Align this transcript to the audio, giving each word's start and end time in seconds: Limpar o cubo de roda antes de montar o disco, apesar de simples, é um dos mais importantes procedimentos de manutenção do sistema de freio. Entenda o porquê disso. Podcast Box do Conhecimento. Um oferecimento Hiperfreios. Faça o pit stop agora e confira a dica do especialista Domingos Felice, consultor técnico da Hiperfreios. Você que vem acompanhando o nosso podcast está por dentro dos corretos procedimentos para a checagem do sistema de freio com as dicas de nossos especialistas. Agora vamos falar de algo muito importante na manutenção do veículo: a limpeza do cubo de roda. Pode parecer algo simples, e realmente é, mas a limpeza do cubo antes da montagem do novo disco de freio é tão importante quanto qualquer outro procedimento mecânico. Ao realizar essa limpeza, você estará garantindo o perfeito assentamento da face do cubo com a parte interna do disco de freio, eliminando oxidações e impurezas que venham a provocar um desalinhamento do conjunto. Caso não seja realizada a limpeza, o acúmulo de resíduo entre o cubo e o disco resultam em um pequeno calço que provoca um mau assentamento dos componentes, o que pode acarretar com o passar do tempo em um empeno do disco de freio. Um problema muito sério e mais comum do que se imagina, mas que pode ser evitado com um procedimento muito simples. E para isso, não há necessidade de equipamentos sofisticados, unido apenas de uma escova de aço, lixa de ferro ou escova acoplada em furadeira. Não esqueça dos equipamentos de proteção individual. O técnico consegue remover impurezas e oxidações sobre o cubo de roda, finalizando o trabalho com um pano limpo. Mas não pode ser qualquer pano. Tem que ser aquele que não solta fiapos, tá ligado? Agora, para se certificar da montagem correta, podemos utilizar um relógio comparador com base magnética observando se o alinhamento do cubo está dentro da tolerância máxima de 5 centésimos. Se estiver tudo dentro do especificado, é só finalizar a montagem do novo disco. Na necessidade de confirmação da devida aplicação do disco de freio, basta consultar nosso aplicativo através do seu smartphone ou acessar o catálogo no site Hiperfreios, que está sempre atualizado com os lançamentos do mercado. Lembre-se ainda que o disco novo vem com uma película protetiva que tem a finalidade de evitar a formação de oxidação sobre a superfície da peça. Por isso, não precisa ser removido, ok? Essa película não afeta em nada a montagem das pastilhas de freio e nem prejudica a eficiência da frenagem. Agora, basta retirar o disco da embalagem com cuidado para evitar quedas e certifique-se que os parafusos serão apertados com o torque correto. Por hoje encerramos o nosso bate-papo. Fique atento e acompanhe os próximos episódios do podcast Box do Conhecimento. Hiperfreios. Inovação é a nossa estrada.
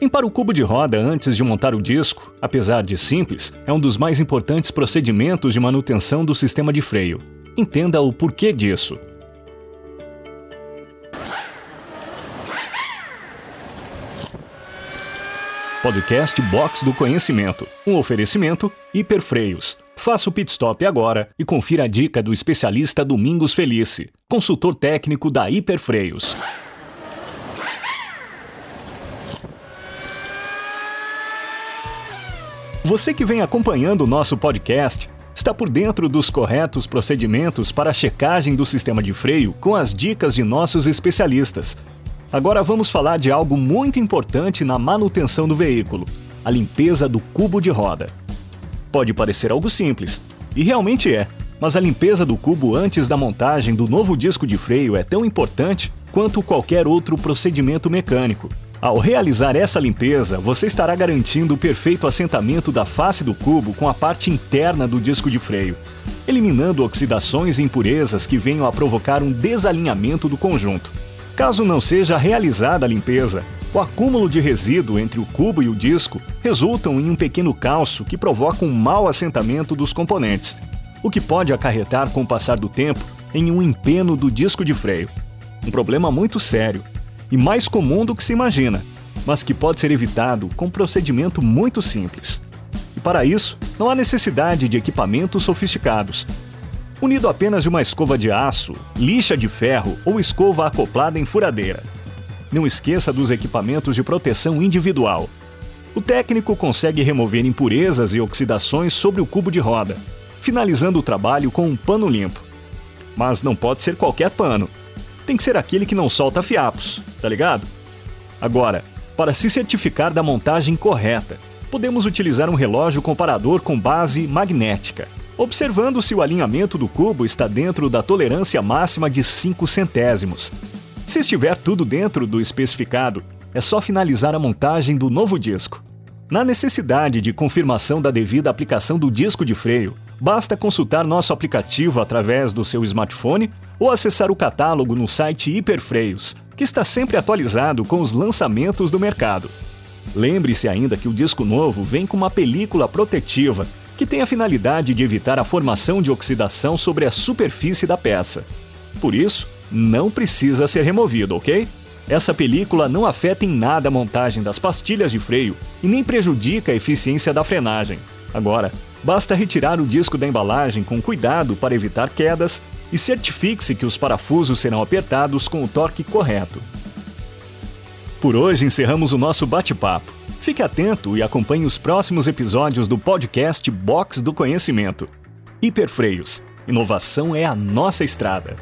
Limpar 0.00 0.24
o 0.24 0.30
cubo 0.30 0.52
de 0.52 0.62
roda 0.62 0.96
antes 0.96 1.36
de 1.36 1.42
montar 1.42 1.74
o 1.74 1.82
disco, 1.82 2.32
apesar 2.40 2.84
de 2.84 2.96
simples, 2.96 3.52
é 3.66 3.72
um 3.72 3.80
dos 3.80 3.96
mais 3.96 4.20
importantes 4.20 4.70
procedimentos 4.70 5.52
de 5.52 5.58
manutenção 5.58 6.24
do 6.24 6.36
sistema 6.36 6.72
de 6.72 6.80
freio. 6.80 7.20
Entenda 7.56 8.00
o 8.00 8.12
porquê 8.12 8.52
disso. 8.52 8.96
Podcast 15.82 16.40
Box 16.42 16.84
do 16.84 16.92
Conhecimento. 16.92 17.66
Um 17.84 17.96
oferecimento 17.96 18.70
Hiperfreios. 18.94 19.78
Faça 19.96 20.30
o 20.30 20.32
pit 20.32 20.48
stop 20.52 20.86
agora 20.86 21.28
e 21.36 21.44
confira 21.44 21.84
a 21.84 21.88
dica 21.88 22.22
do 22.22 22.32
especialista 22.32 23.04
Domingos 23.04 23.52
Felice, 23.52 24.10
consultor 24.28 24.76
técnico 24.76 25.28
da 25.28 25.50
Hiperfreios. 25.50 26.57
Você 32.88 33.12
que 33.12 33.22
vem 33.22 33.42
acompanhando 33.42 34.04
o 34.04 34.06
nosso 34.06 34.34
podcast 34.34 35.10
está 35.34 35.52
por 35.52 35.68
dentro 35.68 36.08
dos 36.08 36.30
corretos 36.30 36.86
procedimentos 36.86 37.70
para 37.70 37.90
a 37.90 37.92
checagem 37.92 38.56
do 38.56 38.64
sistema 38.64 39.02
de 39.02 39.12
freio 39.12 39.52
com 39.60 39.76
as 39.76 39.92
dicas 39.92 40.34
de 40.34 40.42
nossos 40.42 40.86
especialistas. 40.86 41.76
Agora 42.32 42.62
vamos 42.62 42.88
falar 42.88 43.18
de 43.18 43.30
algo 43.30 43.58
muito 43.58 43.98
importante 43.98 44.64
na 44.64 44.78
manutenção 44.78 45.46
do 45.46 45.54
veículo: 45.54 46.06
a 46.42 46.50
limpeza 46.50 47.06
do 47.06 47.20
cubo 47.20 47.60
de 47.60 47.68
roda. 47.68 48.06
Pode 48.90 49.12
parecer 49.12 49.52
algo 49.52 49.68
simples, 49.68 50.18
e 50.56 50.62
realmente 50.62 51.14
é, 51.14 51.28
mas 51.60 51.76
a 51.76 51.80
limpeza 51.80 52.24
do 52.24 52.38
cubo 52.38 52.74
antes 52.74 53.06
da 53.06 53.18
montagem 53.18 53.74
do 53.74 53.86
novo 53.86 54.16
disco 54.16 54.46
de 54.46 54.56
freio 54.56 54.96
é 54.96 55.02
tão 55.02 55.26
importante 55.26 55.92
quanto 56.10 56.42
qualquer 56.42 56.86
outro 56.86 57.18
procedimento 57.18 57.90
mecânico. 57.90 58.48
Ao 58.80 58.96
realizar 58.96 59.56
essa 59.56 59.80
limpeza, 59.80 60.38
você 60.38 60.66
estará 60.68 60.94
garantindo 60.94 61.54
o 61.54 61.58
perfeito 61.58 62.06
assentamento 62.06 62.70
da 62.70 62.84
face 62.84 63.24
do 63.24 63.34
cubo 63.34 63.74
com 63.74 63.88
a 63.88 63.94
parte 63.94 64.30
interna 64.30 64.86
do 64.86 65.00
disco 65.00 65.28
de 65.28 65.38
freio, 65.40 65.76
eliminando 66.28 66.84
oxidações 66.84 67.58
e 67.58 67.64
impurezas 67.64 68.24
que 68.24 68.38
venham 68.38 68.64
a 68.64 68.70
provocar 68.70 69.20
um 69.20 69.32
desalinhamento 69.32 70.28
do 70.28 70.36
conjunto. 70.36 70.92
Caso 71.34 71.64
não 71.64 71.80
seja 71.80 72.16
realizada 72.16 72.86
a 72.86 72.88
limpeza, 72.88 73.42
o 73.74 73.80
acúmulo 73.80 74.30
de 74.30 74.38
resíduo 74.38 74.96
entre 74.96 75.18
o 75.18 75.26
cubo 75.26 75.60
e 75.60 75.68
o 75.68 75.74
disco 75.74 76.22
resultam 76.40 77.00
em 77.00 77.10
um 77.10 77.16
pequeno 77.16 77.52
calço 77.52 78.04
que 78.04 78.16
provoca 78.16 78.64
um 78.64 78.72
mau 78.72 79.08
assentamento 79.08 79.74
dos 79.74 79.92
componentes, 79.92 80.56
o 81.02 81.10
que 81.10 81.20
pode 81.20 81.52
acarretar 81.52 82.10
com 82.10 82.22
o 82.22 82.26
passar 82.26 82.56
do 82.56 82.68
tempo 82.68 83.04
em 83.34 83.50
um 83.50 83.60
empeno 83.60 84.16
do 84.16 84.30
disco 84.30 84.64
de 84.64 84.72
freio. 84.72 85.08
Um 85.66 85.70
problema 85.70 86.12
muito 86.12 86.38
sério 86.38 86.82
e 87.30 87.36
mais 87.36 87.68
comum 87.68 88.04
do 88.04 88.14
que 88.14 88.24
se 88.24 88.32
imagina, 88.32 88.84
mas 89.26 89.42
que 89.42 89.54
pode 89.54 89.80
ser 89.80 89.90
evitado 89.90 90.48
com 90.56 90.66
um 90.66 90.70
procedimento 90.70 91.42
muito 91.42 91.82
simples. 91.82 92.40
E 92.96 93.00
para 93.00 93.24
isso, 93.24 93.58
não 93.78 93.90
há 93.90 93.94
necessidade 93.94 94.68
de 94.68 94.76
equipamentos 94.76 95.44
sofisticados, 95.44 96.26
unido 97.00 97.28
apenas 97.28 97.62
de 97.62 97.68
uma 97.68 97.80
escova 97.80 98.18
de 98.18 98.30
aço, 98.30 98.74
lixa 98.96 99.36
de 99.36 99.48
ferro 99.48 99.96
ou 100.04 100.18
escova 100.18 100.66
acoplada 100.66 101.18
em 101.18 101.24
furadeira. 101.24 101.82
Não 102.50 102.66
esqueça 102.66 103.12
dos 103.12 103.30
equipamentos 103.30 103.94
de 103.94 104.02
proteção 104.02 104.62
individual. 104.62 105.28
O 105.94 106.00
técnico 106.00 106.56
consegue 106.56 107.02
remover 107.02 107.44
impurezas 107.44 108.14
e 108.14 108.20
oxidações 108.20 108.94
sobre 108.94 109.20
o 109.20 109.26
cubo 109.26 109.50
de 109.50 109.58
roda, 109.58 109.96
finalizando 110.40 110.98
o 110.98 111.02
trabalho 111.02 111.50
com 111.50 111.66
um 111.66 111.76
pano 111.76 112.08
limpo. 112.08 112.40
Mas 113.16 113.42
não 113.42 113.54
pode 113.54 113.82
ser 113.82 113.96
qualquer 113.96 114.30
pano. 114.30 114.68
Tem 115.28 115.36
que 115.36 115.44
ser 115.44 115.56
aquele 115.56 115.86
que 115.86 115.94
não 115.94 116.08
solta 116.08 116.42
fiapos, 116.42 117.00
tá 117.22 117.28
ligado? 117.28 117.64
Agora, 118.40 118.82
para 119.16 119.32
se 119.32 119.48
certificar 119.48 120.12
da 120.12 120.24
montagem 120.24 120.74
correta, 120.74 121.38
podemos 121.70 122.04
utilizar 122.04 122.50
um 122.50 122.54
relógio 122.54 123.00
comparador 123.00 123.60
com 123.60 123.78
base 123.78 124.26
magnética 124.26 125.06
observando 125.38 126.02
se 126.02 126.16
o 126.16 126.20
alinhamento 126.20 126.76
do 126.76 126.88
cubo 126.88 127.24
está 127.24 127.46
dentro 127.46 127.88
da 127.88 128.02
tolerância 128.02 128.60
máxima 128.60 129.08
de 129.08 129.22
5 129.22 129.68
centésimos. 129.68 130.52
Se 131.06 131.20
estiver 131.20 131.56
tudo 131.56 131.84
dentro 131.84 132.26
do 132.26 132.40
especificado, 132.40 133.22
é 133.54 133.60
só 133.60 133.80
finalizar 133.80 134.34
a 134.34 134.38
montagem 134.38 134.96
do 134.96 135.08
novo 135.08 135.38
disco. 135.38 135.80
Na 136.30 136.44
necessidade 136.44 137.22
de 137.22 137.32
confirmação 137.32 138.02
da 138.02 138.10
devida 138.10 138.50
aplicação 138.50 138.98
do 138.98 139.10
disco 139.10 139.46
de 139.46 139.54
freio, 139.54 139.96
basta 140.20 140.58
consultar 140.58 141.06
nosso 141.06 141.32
aplicativo 141.32 142.02
através 142.02 142.52
do 142.52 142.66
seu 142.66 142.84
smartphone 142.84 143.50
ou 143.78 143.90
acessar 143.90 144.30
o 144.30 144.36
catálogo 144.36 144.94
no 144.94 145.08
site 145.08 145.50
Hiperfreios, 145.50 146.36
que 146.54 146.62
está 146.62 146.84
sempre 146.84 147.16
atualizado 147.16 147.82
com 147.82 148.02
os 148.02 148.12
lançamentos 148.12 148.90
do 148.90 149.00
mercado. 149.00 149.50
Lembre-se 150.14 150.68
ainda 150.68 150.98
que 150.98 151.08
o 151.08 151.14
disco 151.14 151.46
novo 151.46 151.82
vem 151.82 152.06
com 152.06 152.18
uma 152.18 152.30
película 152.30 152.86
protetiva 152.86 153.66
que 153.96 154.04
tem 154.04 154.20
a 154.20 154.26
finalidade 154.26 154.92
de 154.92 155.02
evitar 155.02 155.38
a 155.38 155.44
formação 155.44 156.02
de 156.02 156.10
oxidação 156.10 156.76
sobre 156.76 157.06
a 157.06 157.10
superfície 157.10 157.86
da 157.86 157.96
peça. 157.96 158.44
Por 159.00 159.14
isso, 159.14 159.48
não 159.72 160.10
precisa 160.10 160.66
ser 160.66 160.82
removido, 160.82 161.34
ok? 161.34 161.66
Essa 162.08 162.32
película 162.32 162.88
não 162.88 163.04
afeta 163.04 163.44
em 163.44 163.48
nada 163.48 163.88
a 163.88 163.90
montagem 163.90 164.42
das 164.42 164.58
pastilhas 164.58 165.12
de 165.12 165.18
freio 165.18 165.54
e 165.82 165.86
nem 165.86 166.02
prejudica 166.02 166.72
a 166.72 166.74
eficiência 166.74 167.34
da 167.34 167.44
frenagem. 167.44 167.98
Agora, 168.32 168.72
basta 169.04 169.34
retirar 169.34 169.78
o 169.78 169.86
disco 169.86 170.16
da 170.16 170.26
embalagem 170.26 170.82
com 170.82 171.02
cuidado 171.02 171.54
para 171.54 171.74
evitar 171.74 172.08
quedas 172.08 172.62
e 172.90 172.96
certifique-se 172.96 173.74
que 173.74 173.84
os 173.84 173.98
parafusos 173.98 174.58
serão 174.58 174.80
apertados 174.80 175.48
com 175.48 175.62
o 175.62 175.68
torque 175.68 176.02
correto. 176.02 176.62
Por 178.20 178.34
hoje 178.34 178.64
encerramos 178.64 179.12
o 179.12 179.18
nosso 179.18 179.46
bate-papo. 179.46 180.10
Fique 180.40 180.62
atento 180.62 181.16
e 181.16 181.22
acompanhe 181.22 181.66
os 181.66 181.76
próximos 181.76 182.26
episódios 182.26 182.88
do 182.88 182.96
podcast 182.96 183.70
Box 183.70 184.22
do 184.22 184.32
Conhecimento. 184.32 185.08
Hiperfreios. 185.60 186.42
Inovação 186.66 187.36
é 187.36 187.44
a 187.44 187.54
nossa 187.54 188.02
estrada. 188.02 188.56